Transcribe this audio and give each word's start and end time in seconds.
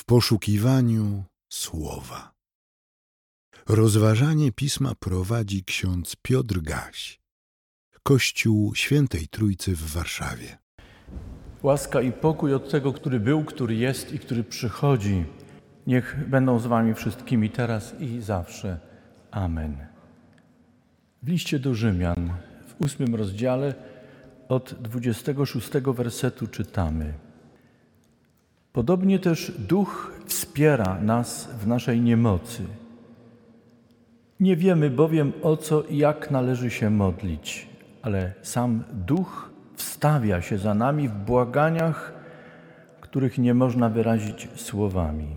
w 0.00 0.04
poszukiwaniu 0.04 1.24
słowa. 1.52 2.32
Rozważanie 3.68 4.52
pisma 4.52 4.94
prowadzi 4.94 5.64
ksiądz 5.64 6.16
Piotr 6.22 6.60
Gaś, 6.60 7.20
Kościół 8.02 8.74
Świętej 8.74 9.28
Trójcy 9.28 9.76
w 9.76 9.92
Warszawie. 9.92 10.58
Łaska 11.62 12.00
i 12.00 12.12
pokój 12.12 12.54
od 12.54 12.70
tego, 12.70 12.92
który 12.92 13.20
był, 13.20 13.44
który 13.44 13.74
jest 13.74 14.12
i 14.12 14.18
który 14.18 14.44
przychodzi, 14.44 15.24
niech 15.86 16.28
będą 16.28 16.58
z 16.58 16.66
Wami 16.66 16.94
wszystkimi 16.94 17.50
teraz 17.50 18.00
i 18.00 18.20
zawsze. 18.20 18.80
Amen. 19.30 19.86
W 21.22 21.28
liście 21.28 21.58
do 21.58 21.74
Rzymian 21.74 22.32
w 22.68 22.84
ósmym 22.84 23.14
rozdziale 23.14 23.74
od 24.48 24.74
26 24.74 25.70
wersetu 25.70 26.46
czytamy. 26.46 27.29
Podobnie 28.72 29.18
też 29.18 29.52
Duch 29.58 30.12
wspiera 30.26 31.00
nas 31.00 31.48
w 31.60 31.66
naszej 31.66 32.00
niemocy. 32.00 32.62
Nie 34.40 34.56
wiemy 34.56 34.90
bowiem 34.90 35.32
o 35.42 35.56
co 35.56 35.82
i 35.82 35.96
jak 35.96 36.30
należy 36.30 36.70
się 36.70 36.90
modlić, 36.90 37.68
ale 38.02 38.32
sam 38.42 38.84
Duch 38.92 39.50
wstawia 39.74 40.42
się 40.42 40.58
za 40.58 40.74
nami 40.74 41.08
w 41.08 41.12
błaganiach, 41.12 42.12
których 43.00 43.38
nie 43.38 43.54
można 43.54 43.88
wyrazić 43.88 44.48
słowami. 44.56 45.36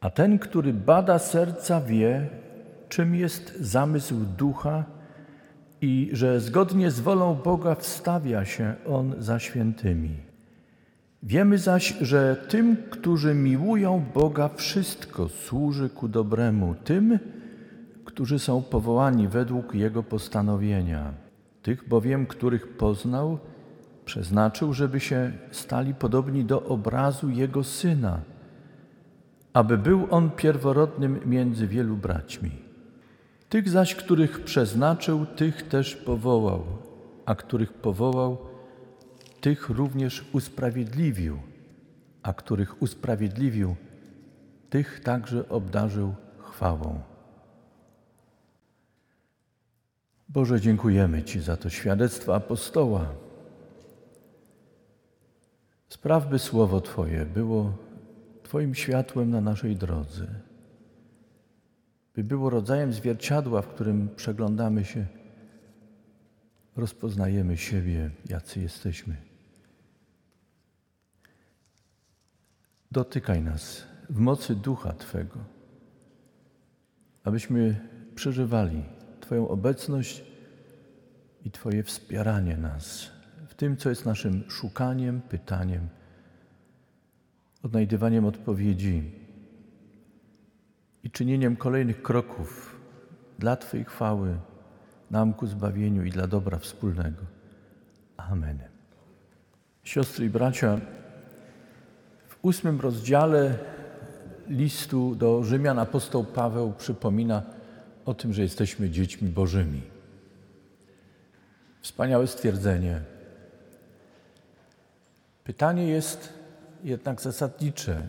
A 0.00 0.10
ten, 0.10 0.38
który 0.38 0.72
bada 0.72 1.18
serca, 1.18 1.80
wie, 1.80 2.28
czym 2.88 3.14
jest 3.14 3.56
zamysł 3.60 4.14
ducha 4.38 4.84
i 5.80 6.10
że 6.12 6.40
zgodnie 6.40 6.90
z 6.90 7.00
wolą 7.00 7.34
Boga 7.34 7.74
wstawia 7.74 8.44
się 8.44 8.74
on 8.86 9.14
za 9.18 9.38
świętymi. 9.38 10.33
Wiemy 11.26 11.58
zaś, 11.58 11.96
że 12.00 12.36
tym, 12.48 12.76
którzy 12.90 13.34
miłują 13.34 14.04
Boga, 14.14 14.48
wszystko 14.48 15.28
służy 15.28 15.88
ku 15.90 16.08
dobremu, 16.08 16.74
tym, 16.84 17.18
którzy 18.04 18.38
są 18.38 18.62
powołani 18.62 19.28
według 19.28 19.74
Jego 19.74 20.02
postanowienia. 20.02 21.12
Tych 21.62 21.88
bowiem, 21.88 22.26
których 22.26 22.76
poznał, 22.76 23.38
przeznaczył, 24.04 24.72
żeby 24.72 25.00
się 25.00 25.32
stali 25.50 25.94
podobni 25.94 26.44
do 26.44 26.62
obrazu 26.62 27.30
Jego 27.30 27.64
Syna, 27.64 28.20
aby 29.52 29.78
był 29.78 30.06
On 30.10 30.30
pierworodnym 30.30 31.20
między 31.26 31.66
wielu 31.66 31.96
braćmi. 31.96 32.50
Tych 33.48 33.68
zaś, 33.68 33.94
których 33.94 34.44
przeznaczył, 34.44 35.26
tych 35.26 35.68
też 35.68 35.96
powołał, 35.96 36.64
a 37.26 37.34
których 37.34 37.72
powołał, 37.72 38.53
tych 39.44 39.70
również 39.70 40.24
usprawiedliwił, 40.32 41.38
a 42.22 42.32
których 42.32 42.82
usprawiedliwił, 42.82 43.76
tych 44.70 45.00
także 45.00 45.48
obdarzył 45.48 46.14
chwałą. 46.38 47.00
Boże, 50.28 50.60
dziękujemy 50.60 51.22
Ci 51.22 51.40
za 51.40 51.56
to 51.56 51.70
świadectwo 51.70 52.34
apostoła. 52.34 53.14
Spraw, 55.88 56.28
by 56.28 56.38
słowo 56.38 56.80
Twoje 56.80 57.26
było 57.26 57.72
Twoim 58.42 58.74
światłem 58.74 59.30
na 59.30 59.40
naszej 59.40 59.76
drodze, 59.76 60.26
by 62.14 62.24
było 62.24 62.50
rodzajem 62.50 62.92
zwierciadła, 62.92 63.62
w 63.62 63.68
którym 63.68 64.08
przeglądamy 64.16 64.84
się, 64.84 65.06
rozpoznajemy 66.76 67.56
siebie, 67.56 68.10
jacy 68.28 68.60
jesteśmy. 68.60 69.23
Dotykaj 72.94 73.42
nas 73.42 73.84
w 74.10 74.18
mocy 74.18 74.54
ducha 74.54 74.92
Twego, 74.92 75.38
abyśmy 77.24 77.80
przeżywali 78.14 78.82
Twoją 79.20 79.48
obecność 79.48 80.24
i 81.44 81.50
Twoje 81.50 81.82
wspieranie 81.82 82.56
nas 82.56 83.10
w 83.48 83.54
tym, 83.54 83.76
co 83.76 83.88
jest 83.88 84.06
naszym 84.06 84.50
szukaniem, 84.50 85.20
pytaniem, 85.20 85.88
odnajdywaniem 87.62 88.24
odpowiedzi 88.24 89.12
i 91.04 91.10
czynieniem 91.10 91.56
kolejnych 91.56 92.02
kroków 92.02 92.80
dla 93.38 93.56
Twojej 93.56 93.84
chwały, 93.84 94.38
nam 95.10 95.34
ku 95.34 95.46
zbawieniu 95.46 96.04
i 96.04 96.10
dla 96.10 96.26
dobra 96.26 96.58
wspólnego. 96.58 97.22
Amen. 98.16 98.58
Siostry 99.84 100.26
i 100.26 100.30
bracia, 100.30 100.80
ósmym 102.44 102.80
rozdziale 102.80 103.58
listu 104.48 105.14
do 105.14 105.44
Rzymian 105.44 105.78
apostoł 105.78 106.24
Paweł 106.24 106.72
przypomina 106.72 107.42
o 108.04 108.14
tym, 108.14 108.32
że 108.32 108.42
jesteśmy 108.42 108.90
dziećmi 108.90 109.28
Bożymi. 109.28 109.80
Wspaniałe 111.80 112.26
stwierdzenie. 112.26 113.00
Pytanie 115.44 115.88
jest 115.88 116.32
jednak 116.84 117.20
zasadnicze. 117.20 118.08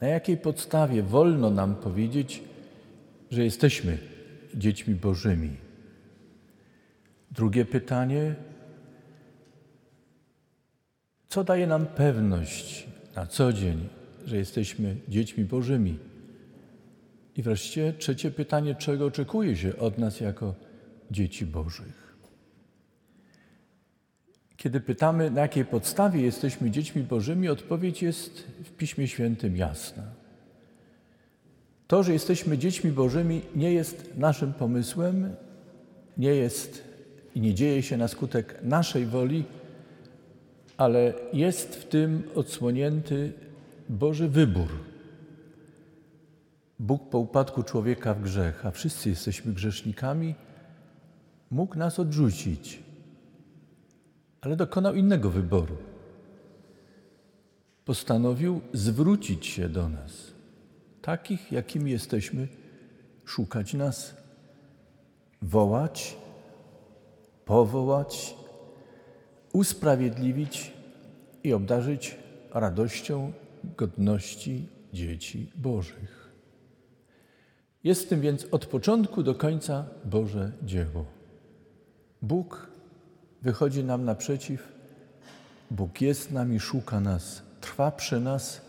Na 0.00 0.08
jakiej 0.08 0.36
podstawie 0.36 1.02
wolno 1.02 1.50
nam 1.50 1.74
powiedzieć, 1.74 2.42
że 3.30 3.44
jesteśmy 3.44 3.98
dziećmi 4.54 4.94
Bożymi? 4.94 5.56
Drugie 7.30 7.64
pytanie. 7.64 8.34
Co 11.28 11.44
daje 11.44 11.66
nam 11.66 11.86
pewność 11.86 12.89
na 13.16 13.26
co 13.26 13.52
dzień, 13.52 13.88
że 14.24 14.36
jesteśmy 14.36 14.96
dziećmi 15.08 15.44
Bożymi? 15.44 15.98
I 17.36 17.42
wreszcie 17.42 17.94
trzecie 17.98 18.30
pytanie, 18.30 18.74
czego 18.74 19.06
oczekuje 19.06 19.56
się 19.56 19.76
od 19.76 19.98
nas 19.98 20.20
jako 20.20 20.54
dzieci 21.10 21.46
Bożych? 21.46 22.16
Kiedy 24.56 24.80
pytamy, 24.80 25.30
na 25.30 25.40
jakiej 25.40 25.64
podstawie 25.64 26.20
jesteśmy 26.20 26.70
dziećmi 26.70 27.02
Bożymi, 27.02 27.48
odpowiedź 27.48 28.02
jest 28.02 28.46
w 28.64 28.70
Piśmie 28.70 29.08
Świętym 29.08 29.56
jasna. 29.56 30.02
To, 31.86 32.02
że 32.02 32.12
jesteśmy 32.12 32.58
dziećmi 32.58 32.92
Bożymi, 32.92 33.42
nie 33.54 33.72
jest 33.72 34.16
naszym 34.16 34.52
pomysłem, 34.52 35.34
nie 36.18 36.34
jest 36.34 36.84
i 37.34 37.40
nie 37.40 37.54
dzieje 37.54 37.82
się 37.82 37.96
na 37.96 38.08
skutek 38.08 38.58
naszej 38.62 39.06
woli, 39.06 39.44
ale 40.80 41.14
jest 41.32 41.76
w 41.76 41.88
tym 41.88 42.22
odsłonięty 42.34 43.32
Boży 43.88 44.28
wybór 44.28 44.68
Bóg 46.78 47.08
po 47.08 47.18
upadku 47.18 47.62
człowieka 47.62 48.14
w 48.14 48.22
grzech, 48.22 48.66
a 48.66 48.70
wszyscy 48.70 49.08
jesteśmy 49.10 49.52
grzesznikami, 49.52 50.34
mógł 51.50 51.78
nas 51.78 51.98
odrzucić, 51.98 52.82
ale 54.40 54.56
dokonał 54.56 54.94
innego 54.94 55.30
wyboru. 55.30 55.76
Postanowił 57.84 58.60
zwrócić 58.72 59.46
się 59.46 59.68
do 59.68 59.88
nas, 59.88 60.32
takich, 61.02 61.52
jakimi 61.52 61.90
jesteśmy, 61.90 62.48
szukać 63.24 63.74
nas, 63.74 64.14
wołać, 65.42 66.16
powołać, 67.44 68.39
usprawiedliwić 69.52 70.72
i 71.44 71.52
obdarzyć 71.52 72.16
radością 72.50 73.32
godności 73.76 74.68
dzieci 74.92 75.50
Bożych. 75.56 76.30
Jest 77.84 78.08
tym 78.08 78.20
więc 78.20 78.46
od 78.50 78.66
początku 78.66 79.22
do 79.22 79.34
końca 79.34 79.84
Boże 80.04 80.52
dzieło. 80.62 81.04
Bóg 82.22 82.70
wychodzi 83.42 83.84
nam 83.84 84.04
naprzeciw, 84.04 84.72
Bóg 85.70 86.00
jest 86.00 86.32
nami, 86.32 86.60
szuka 86.60 87.00
nas, 87.00 87.42
trwa 87.60 87.90
przy 87.90 88.20
nas, 88.20 88.60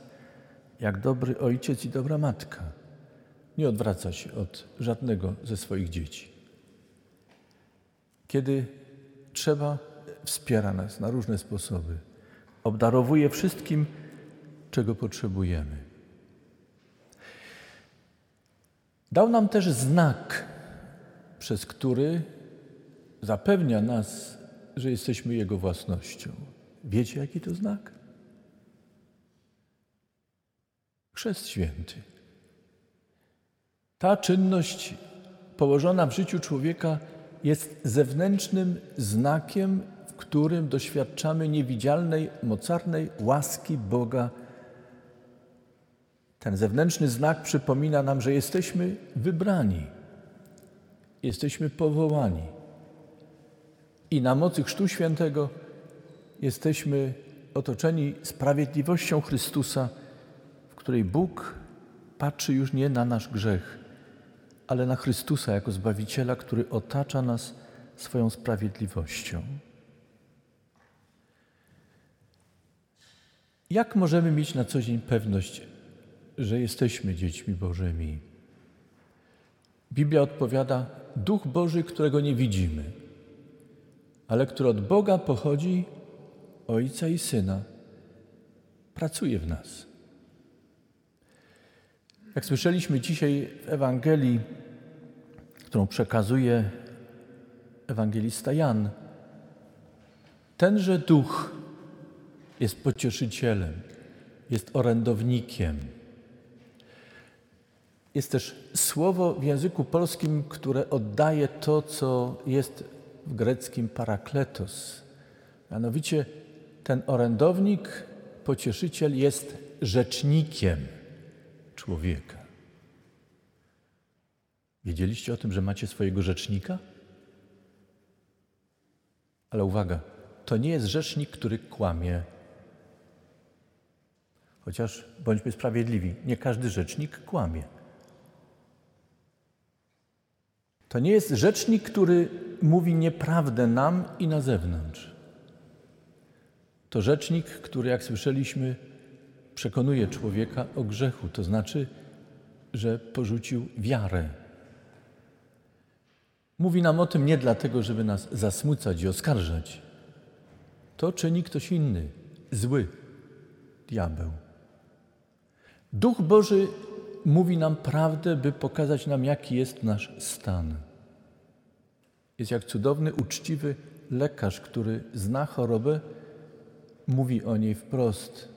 jak 0.80 1.00
dobry 1.00 1.40
ojciec 1.40 1.86
i 1.86 1.90
dobra 1.90 2.18
matka. 2.18 2.64
Nie 3.58 3.70
odwraca 3.70 4.12
się 4.12 4.34
od 4.34 4.68
żadnego 4.80 5.34
ze 5.44 5.58
swoich 5.58 5.90
dzieci. 5.90 6.32
Kiedy 8.28 8.66
trzeba, 9.34 9.78
wspiera 10.26 10.74
nas 10.74 11.00
na 11.00 11.10
różne 11.10 11.38
sposoby. 11.38 11.98
Obdarowuje 12.64 13.30
wszystkim, 13.30 13.86
czego 14.72 14.96
potrzebujemy. 14.96 15.78
Dał 19.12 19.30
nam 19.30 19.50
też 19.50 19.70
znak, 19.70 20.46
przez 21.40 21.66
który 21.66 22.22
zapewnia 23.22 23.82
nas, 23.82 24.38
że 24.76 24.92
jesteśmy 24.92 25.36
Jego 25.36 25.58
własnością. 25.58 26.32
Wiecie, 26.84 27.20
jaki 27.20 27.42
to 27.42 27.56
znak? 27.56 27.92
Chrzest 31.14 31.48
święty. 31.48 31.96
Ta 33.98 34.18
czynność 34.18 34.96
położona 35.58 36.06
w 36.06 36.16
życiu 36.16 36.40
człowieka 36.40 37.00
jest 37.44 37.82
zewnętrznym 37.84 38.80
znakiem, 38.98 39.82
którym 40.22 40.70
doświadczamy 40.70 41.50
niewidzialnej, 41.50 42.30
mocarnej 42.44 43.10
łaski 43.20 43.78
Boga 43.78 44.30
Ten 46.40 46.58
zewnętrzny 46.58 47.08
znak 47.08 47.42
przypomina 47.42 48.04
nam, 48.04 48.22
że 48.22 48.34
jesteśmy 48.34 48.96
wybrani, 49.16 49.88
jesteśmy 51.24 51.70
powołani. 51.70 52.44
I 54.12 54.22
na 54.22 54.36
mocy 54.36 54.64
Chrztu 54.64 54.88
Świętego 54.88 55.50
jesteśmy 56.42 57.14
otoczeni 57.54 58.16
sprawiedliwością 58.24 59.22
Chrystusa, 59.22 59.90
w 60.70 60.76
której 60.76 61.04
Bóg 61.04 61.56
patrzy 62.18 62.54
już 62.54 62.74
nie 62.74 62.90
na 62.90 63.06
nasz 63.06 63.28
grzech, 63.28 63.80
ale 64.68 64.86
na 64.86 64.96
Chrystusa 64.96 65.52
jako 65.52 65.72
Zbawiciela, 65.72 66.36
który 66.36 66.70
otacza 66.70 67.22
nas 67.22 67.56
swoją 67.96 68.30
sprawiedliwością. 68.30 69.42
Jak 73.72 73.96
możemy 73.96 74.32
mieć 74.32 74.56
na 74.56 74.66
co 74.66 74.82
dzień 74.82 75.00
pewność, 75.00 75.62
że 76.38 76.60
jesteśmy 76.60 77.16
dziećmi 77.16 77.54
Bożymi? 77.54 78.20
Biblia 79.94 80.22
odpowiada: 80.22 80.86
Duch 81.16 81.48
Boży, 81.48 81.84
którego 81.84 82.20
nie 82.20 82.36
widzimy, 82.36 82.84
ale 84.28 84.46
który 84.46 84.70
od 84.70 84.88
Boga 84.88 85.18
pochodzi, 85.18 85.86
Ojca 86.68 87.08
i 87.08 87.18
Syna, 87.18 87.62
pracuje 88.94 89.40
w 89.40 89.48
nas. 89.48 89.86
Jak 92.36 92.46
słyszeliśmy 92.46 93.00
dzisiaj 93.00 93.50
w 93.66 93.70
Ewangelii, 93.70 94.40
którą 95.66 95.88
przekazuje 95.88 96.70
ewangelista 97.88 98.54
Jan, 98.54 98.90
tenże 100.58 101.00
duch 101.00 101.61
jest 102.62 102.84
pocieszycielem, 102.84 103.74
jest 104.50 104.70
orędownikiem. 104.74 105.78
Jest 108.16 108.32
też 108.32 108.56
słowo 108.76 109.34
w 109.34 109.44
języku 109.44 109.84
polskim, 109.84 110.44
które 110.44 110.90
oddaje 110.90 111.48
to, 111.48 111.82
co 111.82 112.42
jest 112.48 112.84
w 113.28 113.36
greckim 113.36 113.90
parakletos. 113.90 115.02
Mianowicie 115.72 116.26
ten 116.84 117.02
orędownik, 117.08 118.04
pocieszyciel 118.44 119.18
jest 119.18 119.58
rzecznikiem 119.82 120.80
człowieka. 121.76 122.38
Wiedzieliście 124.86 125.34
o 125.34 125.38
tym, 125.38 125.52
że 125.52 125.62
macie 125.62 125.88
swojego 125.88 126.22
rzecznika? 126.22 126.80
Ale 129.50 129.64
uwaga, 129.64 130.00
to 130.46 130.58
nie 130.58 130.70
jest 130.70 130.86
rzecznik, 130.86 131.30
który 131.30 131.60
kłamie. 131.60 132.24
Chociaż 134.66 135.06
bądźmy 135.26 135.52
sprawiedliwi, 135.52 136.16
nie 136.26 136.38
każdy 136.38 136.70
rzecznik 136.70 137.26
kłamie. 137.26 137.64
To 140.90 141.00
nie 141.00 141.12
jest 141.12 141.30
rzecznik, 141.30 141.84
który 141.84 142.30
mówi 142.62 142.96
nieprawdę 142.96 143.68
nam 143.68 144.04
i 144.20 144.28
na 144.28 144.42
zewnątrz. 144.42 145.12
To 146.90 147.02
rzecznik, 147.02 147.46
który, 147.46 147.90
jak 147.90 148.04
słyszeliśmy, 148.04 148.76
przekonuje 149.56 150.08
człowieka 150.08 150.66
o 150.76 150.84
grzechu, 150.84 151.30
to 151.30 151.44
znaczy, 151.44 151.88
że 152.74 153.00
porzucił 153.00 153.68
wiarę. 153.78 154.30
Mówi 156.60 156.82
nam 156.82 157.00
o 157.00 157.06
tym 157.06 157.26
nie 157.26 157.38
dlatego, 157.38 157.84
żeby 157.84 158.04
nas 158.04 158.28
zasmucać 158.32 159.02
i 159.02 159.08
oskarżać. 159.08 159.82
To 160.98 161.12
czyni 161.12 161.44
ktoś 161.44 161.72
inny, 161.72 162.08
zły, 162.52 162.88
diabeł. 163.88 164.32
Duch 165.94 166.22
Boży 166.22 166.68
mówi 167.26 167.58
nam 167.58 167.76
prawdę, 167.76 168.36
by 168.36 168.52
pokazać 168.52 169.08
nam, 169.08 169.26
jaki 169.26 169.56
jest 169.56 169.84
nasz 169.84 170.14
stan. 170.18 170.76
Jest 172.38 172.52
jak 172.52 172.66
cudowny, 172.66 173.14
uczciwy 173.14 173.76
lekarz, 174.12 174.62
który 174.62 175.04
zna 175.14 175.46
chorobę, 175.46 176.00
mówi 177.08 177.44
o 177.44 177.58
niej 177.58 177.76
wprost, 177.76 178.50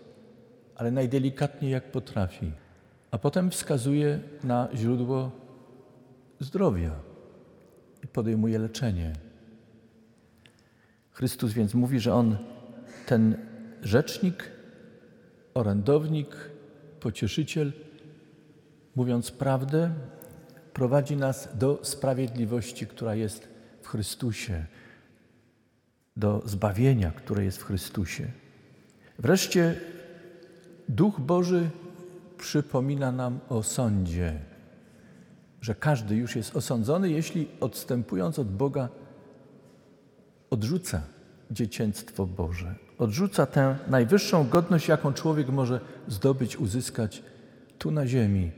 ale 0.76 0.90
najdelikatniej 0.90 1.72
jak 1.72 1.90
potrafi, 1.90 2.52
a 3.10 3.18
potem 3.18 3.50
wskazuje 3.50 4.20
na 4.44 4.68
źródło 4.74 5.30
zdrowia 6.40 6.90
i 8.04 8.06
podejmuje 8.06 8.58
leczenie. 8.58 9.12
Chrystus 11.10 11.52
więc 11.52 11.74
mówi, 11.74 12.00
że 12.00 12.14
On, 12.14 12.36
ten 13.06 13.36
rzecznik, 13.82 14.50
orędownik, 15.54 16.53
pocieszyciel, 17.04 17.72
mówiąc 18.96 19.30
prawdę, 19.30 19.94
prowadzi 20.72 21.16
nas 21.16 21.48
do 21.54 21.80
sprawiedliwości, 21.82 22.86
która 22.86 23.14
jest 23.14 23.48
w 23.82 23.88
Chrystusie, 23.88 24.66
do 26.16 26.42
zbawienia, 26.44 27.10
które 27.10 27.44
jest 27.44 27.58
w 27.58 27.64
Chrystusie. 27.64 28.30
Wreszcie 29.18 29.80
Duch 30.88 31.20
Boży 31.20 31.70
przypomina 32.38 33.12
nam 33.12 33.40
o 33.48 33.62
sądzie, 33.62 34.40
że 35.60 35.74
każdy 35.74 36.16
już 36.16 36.36
jest 36.36 36.56
osądzony, 36.56 37.10
jeśli 37.10 37.48
odstępując 37.60 38.38
od 38.38 38.56
Boga 38.56 38.88
odrzuca 40.50 41.02
dziecięctwo 41.50 42.26
Boże, 42.26 42.74
odrzuca 42.98 43.46
tę 43.46 43.78
najwyższą 43.88 44.48
godność, 44.48 44.88
jaką 44.88 45.12
człowiek 45.12 45.48
może 45.48 45.80
zdobyć, 46.08 46.56
uzyskać 46.56 47.22
tu 47.78 47.90
na 47.90 48.06
ziemi 48.06 48.52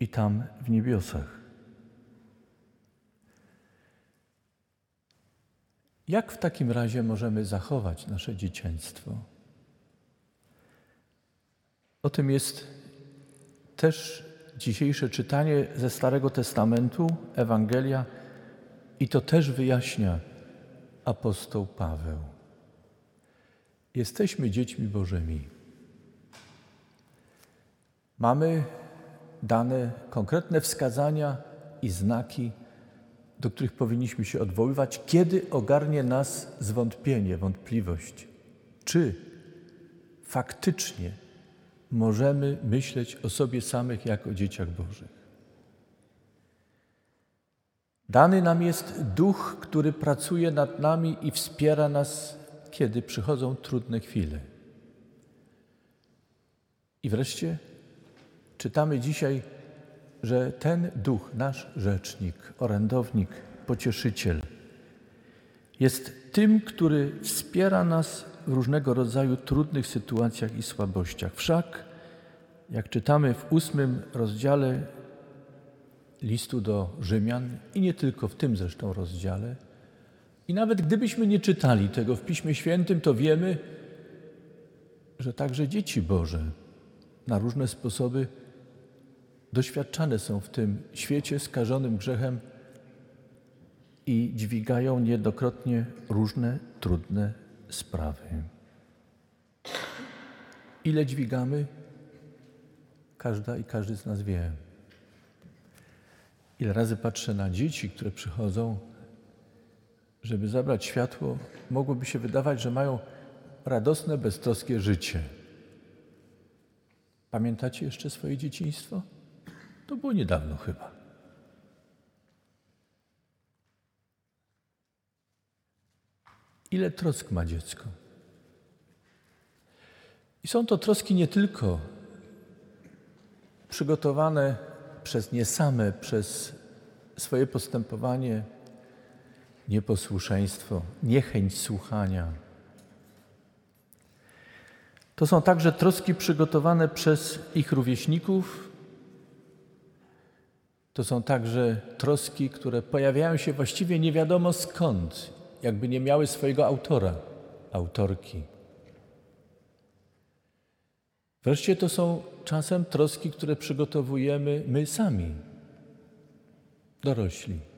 i 0.00 0.08
tam 0.08 0.42
w 0.60 0.70
niebiosach. 0.70 1.36
Jak 6.08 6.32
w 6.32 6.38
takim 6.38 6.72
razie 6.72 7.02
możemy 7.02 7.44
zachować 7.44 8.06
nasze 8.06 8.36
dzieciństwo? 8.36 9.10
O 12.02 12.10
tym 12.10 12.30
jest 12.30 12.66
też 13.76 14.24
dzisiejsze 14.56 15.10
czytanie 15.10 15.66
ze 15.76 15.90
Starego 15.90 16.30
Testamentu, 16.30 17.06
Ewangelia, 17.34 18.04
i 19.00 19.08
to 19.08 19.20
też 19.20 19.50
wyjaśnia 19.50 20.18
apostoł 21.04 21.66
Paweł. 21.66 22.35
Jesteśmy 23.96 24.50
dziećmi 24.50 24.88
Bożymi. 24.88 25.48
Mamy 28.18 28.64
dane 29.42 29.90
konkretne 30.10 30.60
wskazania 30.60 31.36
i 31.82 31.90
znaki, 31.90 32.52
do 33.40 33.50
których 33.50 33.72
powinniśmy 33.72 34.24
się 34.24 34.40
odwoływać, 34.40 35.00
kiedy 35.06 35.50
ogarnie 35.50 36.02
nas 36.02 36.56
zwątpienie, 36.60 37.36
wątpliwość, 37.36 38.28
czy 38.84 39.14
faktycznie 40.22 41.10
możemy 41.90 42.56
myśleć 42.64 43.16
o 43.16 43.30
sobie 43.30 43.60
samych 43.60 44.06
jako 44.06 44.30
o 44.30 44.34
dzieciach 44.34 44.70
Bożych. 44.70 45.16
Dany 48.08 48.42
nam 48.42 48.62
jest 48.62 49.02
duch, 49.02 49.56
który 49.60 49.92
pracuje 49.92 50.50
nad 50.50 50.80
nami 50.80 51.16
i 51.22 51.30
wspiera 51.30 51.88
nas, 51.88 52.38
kiedy 52.76 53.02
przychodzą 53.02 53.56
trudne 53.56 54.00
chwile. 54.00 54.38
I 57.02 57.10
wreszcie 57.10 57.58
czytamy 58.58 59.00
dzisiaj, 59.00 59.42
że 60.22 60.52
ten 60.52 60.90
duch, 60.96 61.30
nasz 61.34 61.66
rzecznik, 61.76 62.34
orędownik, 62.58 63.28
pocieszyciel, 63.66 64.42
jest 65.80 66.32
tym, 66.32 66.60
który 66.60 67.12
wspiera 67.22 67.84
nas 67.84 68.24
w 68.46 68.52
różnego 68.52 68.94
rodzaju 68.94 69.36
trudnych 69.36 69.86
sytuacjach 69.86 70.58
i 70.58 70.62
słabościach. 70.62 71.34
Wszak, 71.34 71.84
jak 72.70 72.88
czytamy 72.88 73.34
w 73.34 73.52
ósmym 73.52 74.02
rozdziale 74.14 74.86
listu 76.22 76.60
do 76.60 76.96
Rzymian 77.00 77.58
i 77.74 77.80
nie 77.80 77.94
tylko 77.94 78.28
w 78.28 78.34
tym 78.34 78.56
zresztą 78.56 78.92
rozdziale, 78.92 79.56
i 80.48 80.54
nawet 80.54 80.82
gdybyśmy 80.82 81.26
nie 81.26 81.40
czytali 81.40 81.88
tego 81.88 82.16
w 82.16 82.24
Piśmie 82.24 82.54
Świętym, 82.54 83.00
to 83.00 83.14
wiemy, 83.14 83.58
że 85.18 85.32
także 85.32 85.68
dzieci 85.68 86.02
Boże 86.02 86.44
na 87.26 87.38
różne 87.38 87.68
sposoby 87.68 88.26
doświadczane 89.52 90.18
są 90.18 90.40
w 90.40 90.48
tym 90.48 90.82
świecie 90.92 91.38
skażonym 91.38 91.96
grzechem 91.96 92.40
i 94.06 94.32
dźwigają 94.34 95.00
niejednokrotnie 95.00 95.86
różne 96.08 96.58
trudne 96.80 97.32
sprawy. 97.68 98.42
Ile 100.84 101.06
dźwigamy? 101.06 101.66
Każda 103.18 103.56
i 103.56 103.64
każdy 103.64 103.96
z 103.96 104.06
nas 104.06 104.22
wie. 104.22 104.52
Ile 106.60 106.72
razy 106.72 106.96
patrzę 106.96 107.34
na 107.34 107.50
dzieci, 107.50 107.90
które 107.90 108.10
przychodzą, 108.10 108.78
żeby 110.26 110.48
zabrać 110.48 110.84
światło, 110.84 111.38
mogłoby 111.70 112.06
się 112.06 112.18
wydawać, 112.18 112.60
że 112.60 112.70
mają 112.70 112.98
radosne, 113.64 114.18
beztroskie 114.18 114.80
życie. 114.80 115.22
Pamiętacie 117.30 117.84
jeszcze 117.86 118.10
swoje 118.10 118.36
dzieciństwo? 118.36 119.02
To 119.86 119.96
było 119.96 120.12
niedawno 120.12 120.56
chyba. 120.56 120.90
Ile 126.70 126.90
trosk 126.90 127.30
ma 127.30 127.44
dziecko? 127.44 127.84
I 130.44 130.48
są 130.48 130.66
to 130.66 130.78
troski 130.78 131.14
nie 131.14 131.28
tylko 131.28 131.80
przygotowane 133.68 134.56
przez 135.04 135.32
nie 135.32 135.44
same, 135.44 135.92
przez 135.92 136.52
swoje 137.16 137.46
postępowanie, 137.46 138.42
nieposłuszeństwo, 139.68 140.82
niechęć 141.02 141.58
słuchania. 141.58 142.32
To 145.16 145.26
są 145.26 145.42
także 145.42 145.72
troski 145.72 146.14
przygotowane 146.14 146.88
przez 146.88 147.38
ich 147.54 147.72
rówieśników. 147.72 148.70
To 150.92 151.04
są 151.04 151.22
także 151.22 151.80
troski, 151.98 152.50
które 152.50 152.82
pojawiają 152.82 153.36
się 153.36 153.52
właściwie 153.52 153.98
nie 153.98 154.12
wiadomo 154.12 154.52
skąd, 154.52 155.32
jakby 155.62 155.88
nie 155.88 156.00
miały 156.00 156.26
swojego 156.26 156.66
autora, 156.66 157.14
autorki. 157.72 158.42
Wreszcie 161.44 161.76
to 161.76 161.88
są 161.88 162.22
czasem 162.44 162.84
troski, 162.84 163.30
które 163.30 163.56
przygotowujemy 163.56 164.64
my 164.66 164.86
sami, 164.86 165.34
dorośli. 167.02 167.75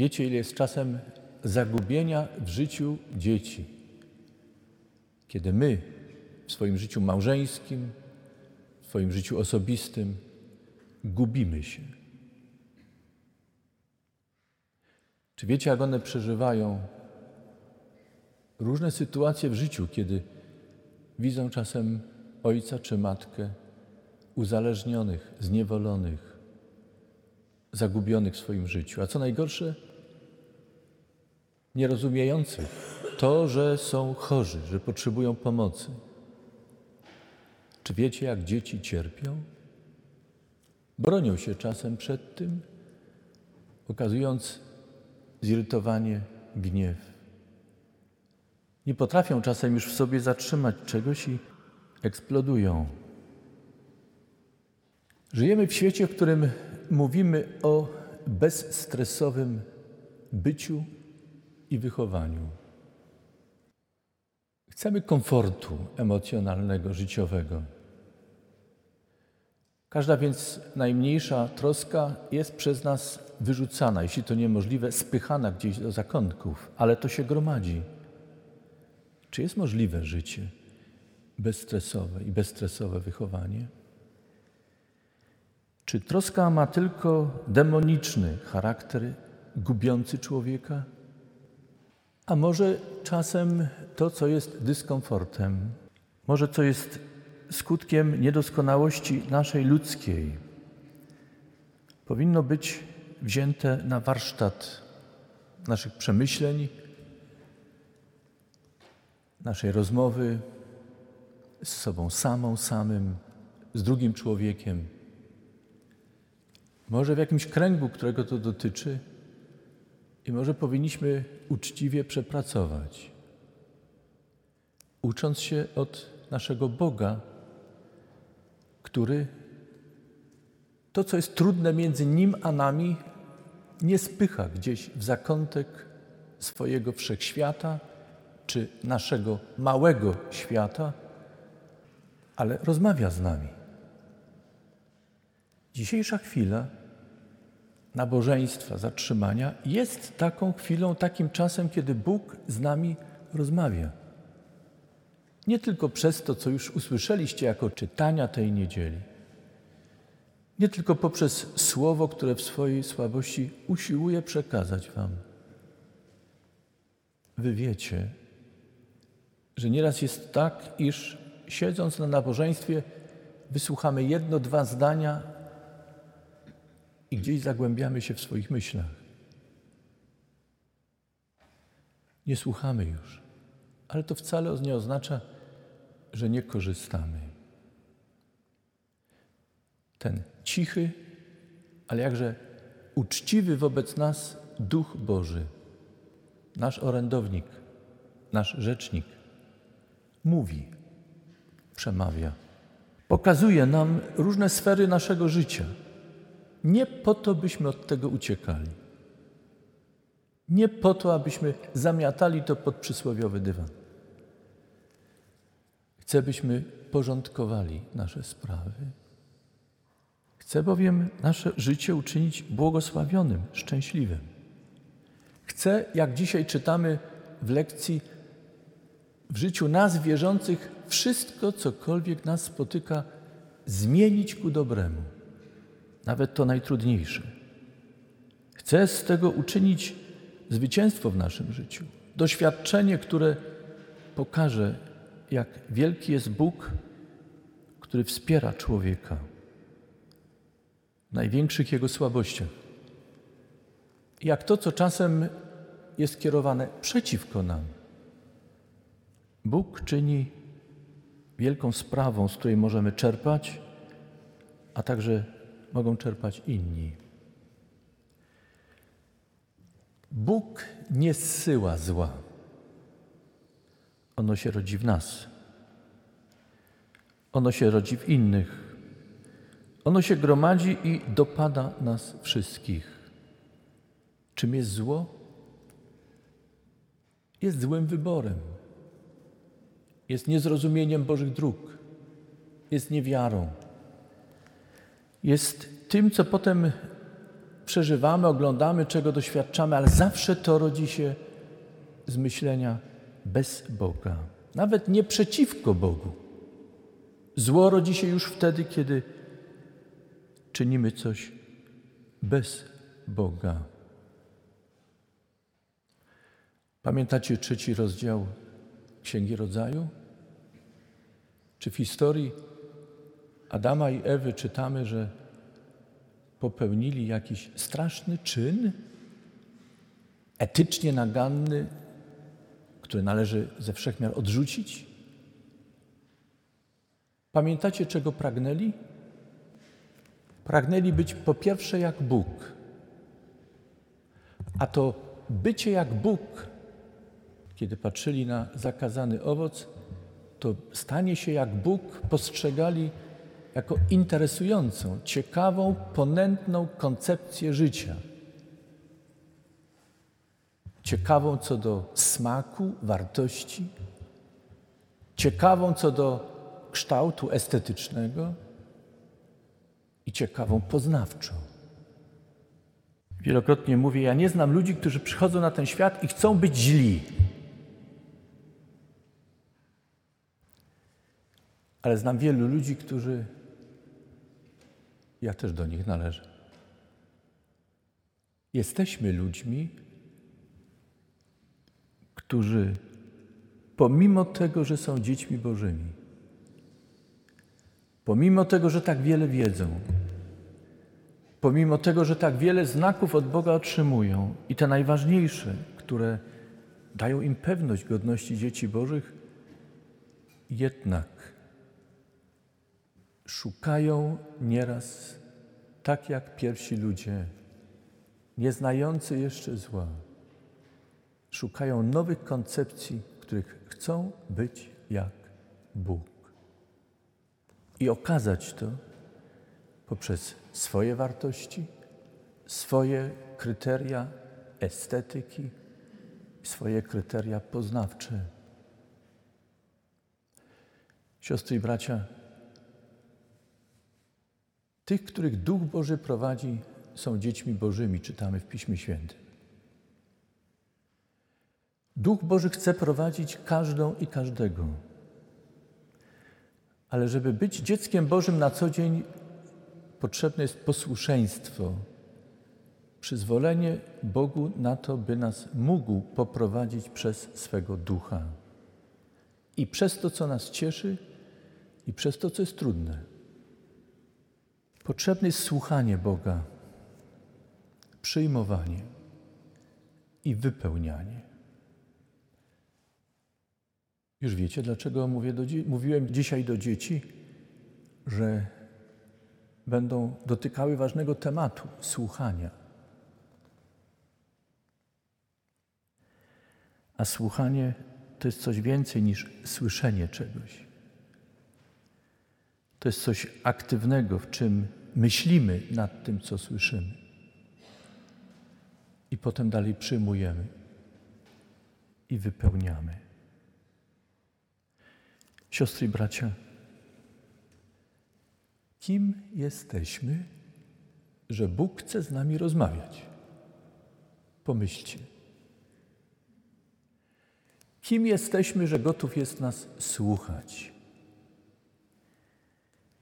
Wiecie, 0.00 0.26
ile 0.26 0.36
jest 0.36 0.54
czasem 0.54 0.98
zagubienia 1.44 2.28
w 2.40 2.48
życiu 2.48 2.98
dzieci, 3.16 3.64
kiedy 5.28 5.52
my 5.52 5.78
w 6.46 6.52
swoim 6.52 6.78
życiu 6.78 7.00
małżeńskim, 7.00 7.90
w 8.82 8.86
swoim 8.86 9.12
życiu 9.12 9.38
osobistym 9.38 10.16
gubimy 11.04 11.62
się. 11.62 11.82
Czy 15.34 15.46
wiecie, 15.46 15.70
jak 15.70 15.80
one 15.80 16.00
przeżywają 16.00 16.80
różne 18.58 18.90
sytuacje 18.90 19.50
w 19.50 19.54
życiu, 19.54 19.88
kiedy 19.88 20.22
widzą 21.18 21.50
czasem 21.50 22.00
ojca 22.42 22.78
czy 22.78 22.98
matkę 22.98 23.50
uzależnionych, 24.34 25.34
zniewolonych, 25.40 26.38
zagubionych 27.72 28.34
w 28.34 28.38
swoim 28.38 28.66
życiu. 28.66 29.02
A 29.02 29.06
co 29.06 29.18
najgorsze, 29.18 29.89
nierozumiejących 31.74 33.00
to, 33.18 33.48
że 33.48 33.78
są 33.78 34.14
chorzy, 34.14 34.60
że 34.70 34.80
potrzebują 34.80 35.34
pomocy. 35.34 35.90
Czy 37.82 37.94
wiecie, 37.94 38.26
jak 38.26 38.44
dzieci 38.44 38.80
cierpią? 38.80 39.36
Bronią 40.98 41.36
się 41.36 41.54
czasem 41.54 41.96
przed 41.96 42.34
tym, 42.34 42.60
okazując 43.88 44.60
zirytowanie, 45.42 46.20
gniew. 46.56 46.96
Nie 48.86 48.94
potrafią 48.94 49.42
czasem 49.42 49.74
już 49.74 49.86
w 49.86 49.96
sobie 49.96 50.20
zatrzymać 50.20 50.74
czegoś 50.86 51.28
i 51.28 51.38
eksplodują. 52.02 52.86
Żyjemy 55.32 55.66
w 55.66 55.72
świecie, 55.72 56.06
w 56.06 56.16
którym 56.16 56.48
mówimy 56.90 57.48
o 57.62 57.88
bezstresowym 58.26 59.60
byciu 60.32 60.84
i 61.70 61.78
wychowaniu. 61.78 62.48
Chcemy 64.70 65.02
komfortu 65.02 65.78
emocjonalnego, 65.96 66.94
życiowego. 66.94 67.62
Każda 69.88 70.16
więc 70.16 70.60
najmniejsza 70.76 71.48
troska 71.48 72.16
jest 72.32 72.56
przez 72.56 72.84
nas 72.84 73.18
wyrzucana, 73.40 74.02
jeśli 74.02 74.22
to 74.22 74.34
niemożliwe, 74.34 74.92
spychana 74.92 75.52
gdzieś 75.52 75.78
do 75.78 75.92
zakątków, 75.92 76.70
ale 76.76 76.96
to 76.96 77.08
się 77.08 77.24
gromadzi. 77.24 77.82
Czy 79.30 79.42
jest 79.42 79.56
możliwe 79.56 80.04
życie 80.04 80.42
bezstresowe 81.38 82.22
i 82.22 82.30
bezstresowe 82.30 83.00
wychowanie? 83.00 83.66
Czy 85.84 86.00
troska 86.00 86.50
ma 86.50 86.66
tylko 86.66 87.30
demoniczny 87.48 88.38
charakter, 88.44 89.14
gubiący 89.56 90.18
człowieka? 90.18 90.84
A 92.30 92.36
może 92.36 92.78
czasem 93.04 93.66
to, 93.96 94.10
co 94.10 94.26
jest 94.26 94.62
dyskomfortem, 94.62 95.70
może 96.26 96.48
co 96.48 96.62
jest 96.62 96.98
skutkiem 97.50 98.20
niedoskonałości 98.20 99.22
naszej 99.30 99.64
ludzkiej, 99.64 100.36
powinno 102.06 102.42
być 102.42 102.84
wzięte 103.22 103.76
na 103.84 104.00
warsztat 104.00 104.82
naszych 105.68 105.92
przemyśleń, 105.92 106.68
naszej 109.44 109.72
rozmowy 109.72 110.38
z 111.64 111.68
sobą 111.68 112.10
samą, 112.10 112.56
samym, 112.56 113.16
z 113.74 113.82
drugim 113.82 114.12
człowiekiem. 114.12 114.88
Może 116.88 117.14
w 117.14 117.18
jakimś 117.18 117.46
kręgu, 117.46 117.88
którego 117.88 118.24
to 118.24 118.38
dotyczy, 118.38 118.98
i 120.30 120.32
może 120.32 120.54
powinniśmy 120.54 121.24
uczciwie 121.48 122.04
przepracować, 122.04 123.10
ucząc 125.02 125.40
się 125.40 125.66
od 125.76 126.06
naszego 126.30 126.68
Boga, 126.68 127.20
który 128.82 129.26
to, 130.92 131.04
co 131.04 131.16
jest 131.16 131.34
trudne 131.34 131.72
między 131.72 132.06
Nim 132.06 132.36
a 132.42 132.52
nami, 132.52 132.96
nie 133.82 133.98
spycha 133.98 134.48
gdzieś 134.48 134.90
w 134.90 135.04
zakątek 135.04 135.66
swojego 136.38 136.92
wszechświata 136.92 137.78
czy 138.46 138.68
naszego 138.84 139.38
małego 139.58 140.16
świata, 140.30 140.92
ale 142.36 142.58
rozmawia 142.64 143.10
z 143.10 143.20
nami. 143.20 143.48
Dzisiejsza 145.74 146.18
chwila 146.18 146.66
nabożeństwa, 147.94 148.78
zatrzymania 148.78 149.54
jest 149.66 150.16
taką 150.16 150.52
chwilą, 150.52 150.94
takim 150.94 151.30
czasem, 151.30 151.68
kiedy 151.68 151.94
Bóg 151.94 152.36
z 152.48 152.60
nami 152.60 152.96
rozmawia. 153.34 153.90
Nie 155.46 155.58
tylko 155.58 155.88
przez 155.88 156.22
to, 156.22 156.34
co 156.34 156.50
już 156.50 156.70
usłyszeliście 156.70 157.46
jako 157.46 157.70
czytania 157.70 158.28
tej 158.28 158.52
niedzieli, 158.52 158.98
nie 160.58 160.68
tylko 160.68 160.94
poprzez 160.94 161.46
słowo, 161.56 162.08
które 162.08 162.34
w 162.34 162.42
swojej 162.42 162.82
słabości 162.82 163.50
usiłuje 163.68 164.22
przekazać 164.22 164.90
Wam. 164.90 165.10
Wy 167.38 167.54
wiecie, 167.54 168.08
że 169.56 169.70
nieraz 169.70 170.02
jest 170.02 170.32
tak, 170.32 170.74
iż 170.78 171.18
siedząc 171.48 171.98
na 171.98 172.06
nabożeństwie, 172.06 172.82
wysłuchamy 173.50 174.04
jedno, 174.04 174.40
dwa 174.40 174.64
zdania 174.64 175.22
i 177.10 177.16
gdzieś 177.16 177.40
zagłębiamy 177.40 178.00
się 178.00 178.14
w 178.14 178.20
swoich 178.20 178.50
myślach. 178.50 179.00
Nie 182.26 182.36
słuchamy 182.36 182.84
już, 182.84 183.22
ale 183.88 184.02
to 184.02 184.14
wcale 184.14 184.54
nie 184.60 184.74
oznacza, 184.74 185.20
że 186.12 186.30
nie 186.30 186.42
korzystamy. 186.42 187.20
Ten 189.98 190.22
cichy, 190.44 190.90
ale 191.88 192.02
jakże 192.02 192.34
uczciwy 192.94 193.56
wobec 193.56 193.96
nas 193.96 194.36
Duch 194.60 194.96
Boży, 194.96 195.46
nasz 196.56 196.78
orędownik, 196.78 197.44
nasz 198.32 198.56
rzecznik, 198.58 199.04
mówi, 200.24 200.66
przemawia, 201.76 202.32
pokazuje 203.08 203.66
nam 203.66 204.00
różne 204.16 204.48
sfery 204.48 204.88
naszego 204.88 205.28
życia 205.28 205.64
nie 206.64 206.86
po 206.86 207.14
to, 207.14 207.34
byśmy 207.34 207.68
od 207.68 207.86
tego 207.86 208.08
uciekali. 208.08 208.70
Nie 210.48 210.68
po 210.68 210.94
to, 210.94 211.14
abyśmy 211.14 211.54
zamiatali 211.74 212.42
to 212.42 212.56
pod 212.56 212.76
przysłowiowy 212.76 213.40
dywan. 213.40 213.68
Chcę, 215.98 216.22
byśmy 216.22 216.62
porządkowali 216.90 217.80
nasze 217.94 218.22
sprawy. 218.22 218.72
Chcę 220.38 220.62
bowiem 220.62 221.08
nasze 221.22 221.52
życie 221.56 221.94
uczynić 221.94 222.42
błogosławionym, 222.42 223.42
szczęśliwym. 223.52 224.18
Chcę, 225.44 225.84
jak 225.94 226.14
dzisiaj 226.14 226.46
czytamy 226.46 226.98
w 227.42 227.50
lekcji, 227.50 228.00
w 229.30 229.36
życiu 229.36 229.68
nas 229.68 230.02
wierzących, 230.02 230.72
wszystko, 230.86 231.52
cokolwiek 231.52 232.24
nas 232.24 232.42
spotyka, 232.42 233.02
zmienić 233.66 234.34
ku 234.34 234.50
dobremu 234.50 235.02
nawet 236.10 236.34
to 236.34 236.44
najtrudniejsze. 236.44 237.22
Chcę 238.54 238.86
z 238.86 239.04
tego 239.04 239.30
uczynić 239.30 239.94
zwycięstwo 240.48 241.10
w 241.10 241.16
naszym 241.16 241.52
życiu, 241.52 241.84
doświadczenie, 242.16 242.98
które 242.98 243.36
pokaże, 244.14 244.78
jak 245.30 245.48
wielki 245.70 246.12
jest 246.12 246.30
Bóg, 246.30 246.70
który 247.80 248.04
wspiera 248.04 248.52
człowieka 248.52 249.16
w 251.10 251.14
największych 251.14 251.72
jego 251.72 251.88
słabościach. 251.88 252.48
Jak 254.22 254.44
to, 254.44 254.56
co 254.56 254.72
czasem 254.72 255.28
jest 255.98 256.20
kierowane 256.20 256.68
przeciwko 256.80 257.42
nam. 257.42 257.60
Bóg 259.44 259.84
czyni 259.84 260.26
wielką 261.38 261.72
sprawą, 261.72 262.28
z 262.28 262.36
której 262.36 262.56
możemy 262.56 262.92
czerpać, 262.92 263.60
a 264.74 264.82
także 264.82 265.39
mogą 265.72 265.96
czerpać 265.96 266.42
inni. 266.46 266.92
Bóg 270.10 270.64
nie 270.90 271.14
zsyła 271.14 271.76
zła. 271.76 272.12
Ono 274.16 274.36
się 274.36 274.50
rodzi 274.50 274.78
w 274.78 274.84
nas. 274.84 275.26
Ono 277.32 277.52
się 277.52 277.70
rodzi 277.70 277.96
w 277.96 278.08
innych. 278.08 278.76
Ono 279.84 280.02
się 280.02 280.16
gromadzi 280.16 280.76
i 280.84 281.00
dopada 281.14 281.74
nas 281.80 282.16
wszystkich. 282.22 283.10
Czym 284.34 284.54
jest 284.54 284.70
zło? 284.70 285.14
Jest 287.42 287.60
złym 287.60 287.86
wyborem. 287.86 288.38
Jest 290.08 290.28
niezrozumieniem 290.28 291.04
Bożych 291.04 291.32
dróg. 291.32 291.78
Jest 292.70 292.90
niewiarą. 292.90 293.50
Jest 295.22 295.88
tym, 295.88 296.10
co 296.10 296.24
potem 296.24 296.72
przeżywamy, 297.66 298.26
oglądamy, 298.26 298.86
czego 298.86 299.12
doświadczamy, 299.12 299.76
ale 299.76 299.88
zawsze 299.88 300.36
to 300.36 300.58
rodzi 300.58 300.86
się 300.86 301.14
z 302.06 302.16
myślenia 302.16 302.78
bez 303.24 303.64
Boga, 303.70 304.16
nawet 304.54 304.88
nie 304.88 305.04
przeciwko 305.04 305.74
Bogu. 305.74 306.12
Zło 307.36 307.70
rodzi 307.70 307.94
się 307.94 308.06
już 308.06 308.24
wtedy, 308.24 308.64
kiedy 308.64 309.02
czynimy 310.52 310.92
coś 310.92 311.32
bez 312.22 312.64
Boga. 313.08 313.62
Pamiętacie 316.82 317.36
trzeci 317.36 317.74
rozdział 317.74 318.26
Księgi 319.02 319.36
Rodzaju? 319.36 319.88
Czy 321.58 321.70
w 321.70 321.76
historii 321.76 322.32
Adama 323.50 323.90
i 323.90 324.00
Ewy 324.04 324.32
czytamy, 324.32 324.86
że 324.86 325.08
popełnili 326.40 327.06
jakiś 327.06 327.50
straszny 327.54 328.18
czyn, 328.18 328.72
etycznie 330.38 330.92
naganny, 330.92 331.66
który 332.80 333.02
należy 333.02 333.48
ze 333.58 333.72
wszechmiar 333.72 334.12
odrzucić? 334.18 334.86
Pamiętacie, 337.32 337.86
czego 337.86 338.12
pragnęli? 338.12 338.72
Pragnęli 340.44 340.92
być 340.92 341.14
po 341.14 341.34
pierwsze 341.34 341.78
jak 341.78 342.02
Bóg. 342.02 342.52
A 344.58 344.66
to 344.66 344.94
bycie 345.30 345.70
jak 345.70 345.94
Bóg, 345.94 346.46
kiedy 347.54 347.76
patrzyli 347.76 348.26
na 348.26 348.48
zakazany 348.54 349.22
owoc, 349.22 349.66
to 350.38 350.54
stanie 350.72 351.16
się 351.16 351.32
jak 351.32 351.54
Bóg 351.54 352.00
postrzegali 352.00 352.90
jako 353.54 353.76
interesującą, 353.90 354.98
ciekawą, 355.04 355.74
ponętną 355.94 356.68
koncepcję 356.78 357.54
życia. 357.54 357.96
Ciekawą 360.82 361.36
co 361.36 361.56
do 361.56 361.92
smaku, 361.94 362.72
wartości, 362.82 363.68
ciekawą 365.16 365.74
co 365.74 365.90
do 365.90 366.30
kształtu 366.72 367.30
estetycznego 367.30 368.34
i 370.06 370.12
ciekawą 370.12 370.60
poznawczą. 370.60 371.34
Wielokrotnie 373.20 373.76
mówię, 373.76 374.02
ja 374.02 374.14
nie 374.14 374.28
znam 374.28 374.52
ludzi, 374.52 374.74
którzy 374.74 375.00
przychodzą 375.00 375.40
na 375.40 375.50
ten 375.50 375.66
świat 375.66 376.04
i 376.04 376.08
chcą 376.08 376.38
być 376.38 376.56
źli. 376.56 377.02
Ale 381.82 381.98
znam 381.98 382.18
wielu 382.18 382.48
ludzi, 382.48 382.76
którzy 382.76 383.24
ja 385.22 385.34
też 385.34 385.52
do 385.52 385.66
nich 385.66 385.86
należę. 385.86 386.28
Jesteśmy 388.52 389.12
ludźmi, 389.12 389.68
którzy 392.14 392.74
pomimo 393.76 394.24
tego, 394.24 394.64
że 394.64 394.76
są 394.76 394.98
dziećmi 394.98 395.38
Bożymi, 395.38 395.92
pomimo 398.04 398.44
tego, 398.44 398.70
że 398.70 398.82
tak 398.82 399.02
wiele 399.02 399.28
wiedzą, 399.28 399.80
pomimo 401.40 401.78
tego, 401.78 402.04
że 402.04 402.16
tak 402.16 402.36
wiele 402.36 402.66
znaków 402.66 403.14
od 403.14 403.28
Boga 403.28 403.52
otrzymują 403.52 404.34
i 404.48 404.56
te 404.56 404.66
najważniejsze, 404.66 405.54
które 405.76 406.18
dają 406.94 407.20
im 407.20 407.34
pewność 407.34 407.84
godności 407.84 408.38
dzieci 408.38 408.68
Bożych, 408.68 409.12
jednak 410.50 411.19
szukają 413.30 414.18
nieraz, 414.40 415.14
tak 415.82 416.08
jak 416.08 416.36
pierwsi 416.36 416.76
ludzie, 416.76 417.26
nieznający 418.38 419.18
jeszcze 419.18 419.56
zła, 419.56 419.86
szukają 421.30 421.82
nowych 421.82 422.24
koncepcji, 422.24 423.02
których 423.20 423.64
chcą 423.66 424.12
być 424.30 424.70
jak 424.90 425.12
Bóg. 425.74 426.08
I 427.80 427.88
okazać 427.88 428.54
to 428.54 428.66
poprzez 429.86 430.34
swoje 430.52 430.96
wartości, 430.96 431.66
swoje 432.46 433.10
kryteria 433.36 434.06
estetyki, 434.60 435.50
swoje 436.42 436.82
kryteria 436.82 437.40
poznawcze. 437.40 438.20
Siostry 441.20 441.56
i 441.56 441.60
bracia, 441.60 442.04
tych, 444.90 445.04
których 445.04 445.42
Duch 445.42 445.62
Boży 445.62 445.98
prowadzi, 445.98 446.58
są 446.94 447.18
dziećmi 447.18 447.54
Bożymi, 447.54 448.00
czytamy 448.00 448.40
w 448.40 448.46
Piśmie 448.46 448.76
Świętym. 448.76 449.18
Duch 451.96 452.24
Boży 452.24 452.50
chce 452.50 452.74
prowadzić 452.74 453.38
każdą 453.44 453.94
i 454.00 454.06
każdego. 454.06 454.66
Ale 456.88 457.08
żeby 457.08 457.32
być 457.32 457.56
dzieckiem 457.56 458.06
Bożym 458.06 458.38
na 458.38 458.50
co 458.50 458.70
dzień, 458.70 459.02
potrzebne 460.00 460.44
jest 460.44 460.64
posłuszeństwo, 460.64 461.72
przyzwolenie 463.00 463.78
Bogu 464.02 464.50
na 464.56 464.76
to, 464.76 464.96
by 464.96 465.16
nas 465.16 465.48
mógł 465.54 466.00
poprowadzić 466.00 466.88
przez 466.88 467.28
swego 467.34 467.76
ducha. 467.76 468.22
I 469.56 469.66
przez 469.66 469.98
to, 469.98 470.10
co 470.10 470.26
nas 470.26 470.50
cieszy, 470.50 470.96
i 471.86 471.92
przez 471.92 472.18
to, 472.18 472.30
co 472.30 472.42
jest 472.42 472.58
trudne. 472.58 473.09
Potrzebne 474.84 475.28
jest 475.28 475.38
słuchanie 475.38 475.98
Boga, 475.98 476.44
przyjmowanie 478.02 478.82
i 480.24 480.34
wypełnianie. 480.34 481.20
Już 484.20 484.34
wiecie, 484.34 484.62
dlaczego 484.62 485.08
mówię 485.08 485.32
do, 485.32 485.42
mówiłem 485.66 486.08
dzisiaj 486.08 486.44
do 486.44 486.56
dzieci, 486.56 487.02
że 488.06 488.46
będą 489.66 490.16
dotykały 490.26 490.76
ważnego 490.76 491.14
tematu 491.14 491.68
słuchania. 491.80 492.50
A 496.96 497.04
słuchanie 497.04 497.74
to 498.18 498.28
jest 498.28 498.42
coś 498.42 498.60
więcej 498.60 499.02
niż 499.02 499.30
słyszenie 499.44 500.08
czegoś. 500.08 500.69
To 502.80 502.88
jest 502.88 503.02
coś 503.02 503.26
aktywnego, 503.42 504.18
w 504.18 504.30
czym 504.30 504.66
myślimy 504.96 505.62
nad 505.70 506.04
tym, 506.04 506.20
co 506.20 506.38
słyszymy. 506.38 506.94
I 509.10 509.18
potem 509.18 509.50
dalej 509.50 509.74
przyjmujemy 509.74 510.44
i 512.08 512.18
wypełniamy. 512.18 512.96
Siostry 515.50 515.86
i 515.86 515.90
bracia, 515.90 516.32
kim 518.80 519.22
jesteśmy, 519.34 520.24
że 521.30 521.48
Bóg 521.48 521.82
chce 521.82 522.02
z 522.02 522.10
nami 522.10 522.38
rozmawiać? 522.38 523.02
Pomyślcie. 524.44 524.98
Kim 527.82 528.06
jesteśmy, 528.06 528.66
że 528.66 528.78
gotów 528.78 529.16
jest 529.16 529.40
nas 529.40 529.68
słuchać? 529.78 530.69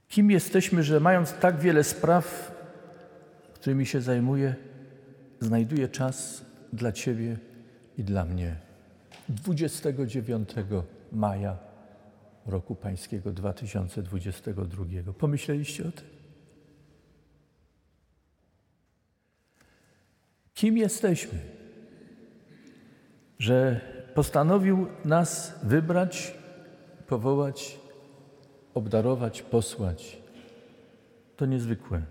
Kim 0.09 0.31
jesteśmy, 0.31 0.83
że 0.83 1.01
mając 1.01 1.33
tak 1.33 1.61
wiele 1.61 1.85
spraw, 1.85 2.55
którymi 3.55 3.87
się 3.87 4.01
zajmuję, 4.01 4.55
znajduję 5.41 5.89
czas 5.89 6.45
dla 6.73 6.93
Ciebie 6.93 7.37
i 7.99 8.05
dla 8.05 8.25
mnie. 8.25 8.57
29 9.29 10.49
maja 11.13 11.59
roku 12.47 12.75
pańskiego 12.75 13.33
2022. 13.33 14.85
Pomyśleliście 15.19 15.89
o 15.89 15.93
tym? 15.93 16.07
Kim 20.55 20.77
jesteśmy? 20.77 21.39
Że 23.39 23.81
postanowił 24.15 24.87
nas 25.05 25.55
wybrać, 25.63 26.35
powołać, 27.07 27.79
obdarować, 28.79 29.43
posłać. 29.43 30.19
To 31.37 31.47
niezwykłe. 31.47 32.03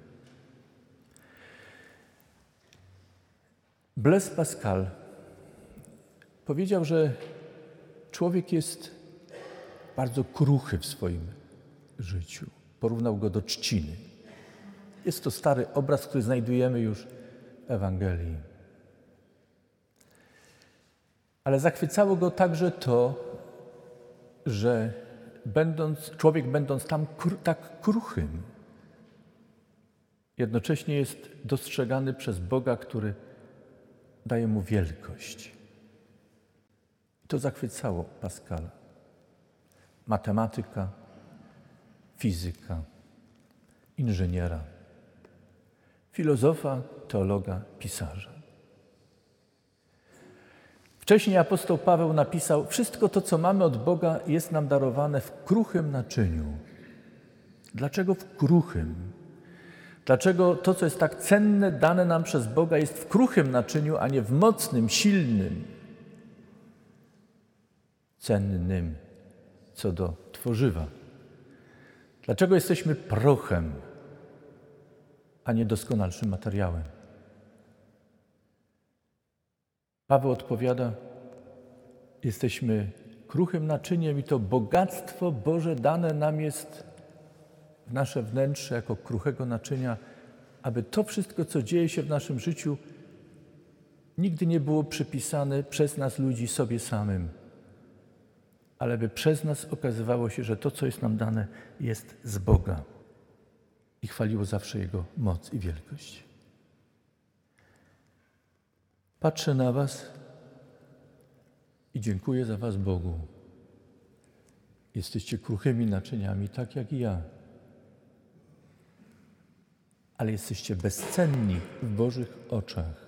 Blaise 3.98 4.36
Pascal 4.36 4.90
powiedział, 6.46 6.86
że 6.86 7.14
człowiek 8.12 8.54
jest 8.54 8.92
bardzo 9.96 10.24
kruchy 10.24 10.78
w 10.78 10.86
swoim 10.86 11.28
życiu. 12.00 12.46
Porównał 12.80 13.18
go 13.18 13.30
do 13.30 13.42
trzciny. 13.42 13.96
Jest 15.06 15.24
to 15.24 15.32
stary 15.32 15.74
obraz, 15.74 16.08
który 16.08 16.22
znajdujemy 16.22 16.80
już 16.80 17.04
w 17.68 17.72
Ewangelii. 17.72 18.36
Ale 21.44 21.60
zachwycało 21.60 22.16
go 22.16 22.32
także 22.32 22.72
to, 22.72 23.24
że 24.46 24.94
będąc, 25.48 26.12
człowiek 26.18 26.52
będąc 26.52 26.86
tam 26.86 27.06
tak 27.44 27.82
kruchym, 27.82 28.42
jednocześnie 30.38 30.96
jest 30.96 31.30
dostrzegany 31.46 32.14
przez 32.14 32.40
Boga, 32.40 32.78
który 32.78 33.14
daje 34.26 34.48
mu 34.48 34.62
wielkość. 34.62 35.52
I 37.26 37.28
to 37.28 37.40
zachwycało 37.40 38.04
Pascala. 38.04 38.70
Matematyka, 40.08 40.92
fizyka, 42.18 42.82
inżyniera, 43.98 44.64
filozofa, 46.12 46.82
teologa, 47.08 47.62
pisarza. 47.80 48.37
Wcześniej 51.08 51.38
apostoł 51.38 51.78
Paweł 51.78 52.13
napisał: 52.13 52.65
Wszystko 52.65 53.10
to, 53.10 53.22
co 53.22 53.38
mamy 53.38 53.63
od 53.63 53.84
Boga, 53.84 54.20
jest 54.28 54.52
nam 54.52 54.67
darowane 54.67 55.22
w 55.22 55.43
kruchym 55.43 55.91
naczyniu. 55.91 56.46
Dlaczego 57.76 58.13
w 58.13 58.36
kruchym? 58.36 58.96
Dlaczego 60.06 60.56
to, 60.56 60.74
co 60.74 60.86
jest 60.86 61.00
tak 61.00 61.15
cenne, 61.15 61.72
dane 61.72 62.06
nam 62.06 62.24
przez 62.24 62.48
Boga, 62.48 62.78
jest 62.78 62.93
w 62.93 63.08
kruchym 63.08 63.52
naczyniu, 63.52 63.98
a 63.98 64.08
nie 64.08 64.22
w 64.22 64.32
mocnym, 64.32 64.89
silnym, 64.89 65.63
cennym 68.17 68.96
co 69.74 69.91
do 69.91 70.13
tworzywa? 70.32 70.86
Dlaczego 72.26 72.56
jesteśmy 72.56 72.96
prochem, 72.96 73.74
a 75.43 75.54
nie 75.54 75.65
doskonalszym 75.65 76.30
materiałem? 76.30 76.97
Paweł 80.08 80.32
odpowiada: 80.32 80.93
Jesteśmy 82.24 82.91
kruchym 83.28 83.67
naczyniem 83.67 84.20
i 84.20 84.24
to 84.24 84.39
bogactwo 84.39 85.32
Boże 85.32 85.76
dane 85.76 86.13
nam 86.13 86.41
jest 86.41 86.84
w 87.88 87.93
nasze 87.93 88.24
wnętrze 88.24 88.76
jako 88.76 88.96
kruchego 88.96 89.46
naczynia, 89.46 89.98
aby 90.62 90.84
to 90.84 91.04
wszystko, 91.04 91.46
co 91.46 91.63
dzieje 91.63 91.89
się 91.89 92.02
w 92.02 92.10
naszym 92.10 92.39
życiu, 92.39 92.78
nigdy 94.17 94.46
nie 94.46 94.60
było 94.60 94.84
przypisane 94.84 95.63
przez 95.63 95.98
nas 95.98 96.20
ludzi 96.20 96.48
sobie 96.48 96.80
samym, 96.80 97.30
ale 98.80 98.98
by 98.98 99.10
przez 99.10 99.43
nas 99.43 99.65
okazywało 99.65 100.30
się, 100.30 100.43
że 100.43 100.58
to, 100.58 100.72
co 100.72 100.86
jest 100.86 101.02
nam 101.02 101.17
dane, 101.17 101.48
jest 101.80 102.17
z 102.24 102.38
Boga 102.38 102.84
i 104.02 104.08
chwaliło 104.08 104.46
zawsze 104.46 104.80
Jego 104.80 105.06
moc 105.17 105.54
i 105.54 105.60
wielkość. 105.60 106.27
Patrzę 109.20 109.54
na 109.54 109.72
Was 109.72 110.06
i 111.94 112.00
dziękuję 112.00 112.46
za 112.46 112.58
Was 112.58 112.78
Bogu. 112.78 113.14
Jesteście 114.96 115.38
kruchymi 115.38 115.86
naczyniami, 115.86 116.50
tak 116.50 116.76
jak 116.76 116.94
i 116.94 117.00
ja. 117.00 117.22
Ale 120.18 120.32
jesteście 120.32 120.76
bezcenni 120.76 121.60
w 121.84 121.96
Bożych 121.96 122.38
oczach, 122.50 123.08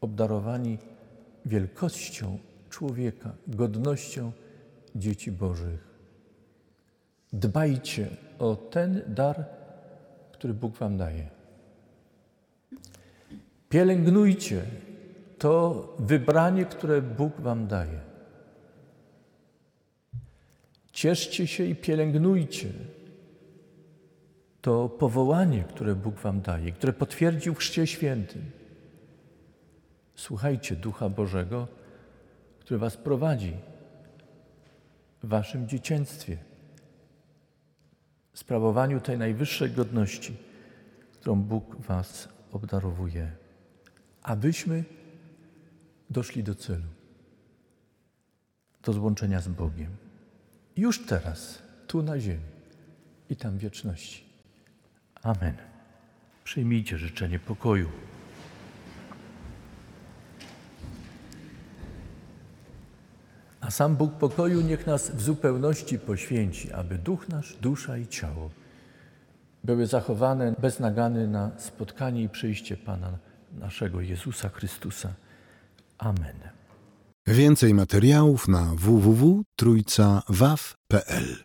obdarowani 0.00 0.78
wielkością 1.46 2.38
człowieka, 2.70 3.34
godnością 3.46 4.32
dzieci 4.94 5.32
Bożych. 5.32 5.88
Dbajcie 7.32 8.08
o 8.38 8.56
ten 8.56 9.02
dar, 9.06 9.44
który 10.32 10.54
Bóg 10.54 10.76
Wam 10.76 10.96
daje. 10.96 11.37
Pielęgnujcie 13.68 14.62
to 15.38 15.96
wybranie, 15.98 16.64
które 16.64 17.02
Bóg 17.02 17.40
Wam 17.40 17.66
daje. 17.66 18.00
Cieszcie 20.92 21.46
się 21.46 21.64
i 21.64 21.74
pielęgnujcie 21.76 22.68
to 24.60 24.88
powołanie, 24.88 25.64
które 25.64 25.94
Bóg 25.94 26.16
Wam 26.16 26.40
daje, 26.40 26.72
które 26.72 26.92
potwierdził 26.92 27.54
w 27.54 27.58
Chrzcie 27.58 27.86
Świętym. 27.86 28.42
Słuchajcie 30.14 30.76
Ducha 30.76 31.08
Bożego, 31.08 31.68
który 32.60 32.78
Was 32.78 32.96
prowadzi 32.96 33.56
w 35.22 35.28
Waszym 35.28 35.68
dzieciństwie, 35.68 36.36
sprawowaniu 38.34 39.00
tej 39.00 39.18
najwyższej 39.18 39.70
godności, 39.70 40.36
którą 41.12 41.42
Bóg 41.42 41.76
Was 41.76 42.28
obdarowuje 42.52 43.32
abyśmy 44.28 44.84
doszli 46.10 46.42
do 46.42 46.54
celu, 46.54 46.88
do 48.82 48.92
złączenia 48.92 49.40
z 49.40 49.48
Bogiem. 49.48 49.96
Już 50.76 51.06
teraz, 51.06 51.62
tu 51.86 52.02
na 52.02 52.20
ziemi 52.20 52.50
i 53.30 53.36
tam 53.36 53.58
w 53.58 53.60
wieczności. 53.60 54.24
Amen. 55.22 55.54
Przyjmijcie 56.44 56.98
życzenie 56.98 57.38
pokoju. 57.38 57.88
A 63.60 63.70
sam 63.70 63.96
Bóg 63.96 64.12
pokoju 64.12 64.60
niech 64.60 64.86
nas 64.86 65.10
w 65.10 65.22
zupełności 65.22 65.98
poświęci, 65.98 66.72
aby 66.72 66.98
duch 66.98 67.28
nasz, 67.28 67.56
dusza 67.56 67.98
i 67.98 68.06
ciało 68.06 68.50
były 69.64 69.86
zachowane 69.86 70.54
bez 70.58 70.80
nagany 70.80 71.28
na 71.28 71.50
spotkanie 71.58 72.22
i 72.22 72.28
przyjście 72.28 72.76
Pana 72.76 73.18
naszego 73.52 74.00
Jezusa 74.00 74.48
Chrystusa. 74.48 75.14
Amen. 75.98 76.36
Więcej 77.26 77.74
materiałów 77.74 78.48
na 78.48 78.74
www.trójcawaw.pl 78.74 81.44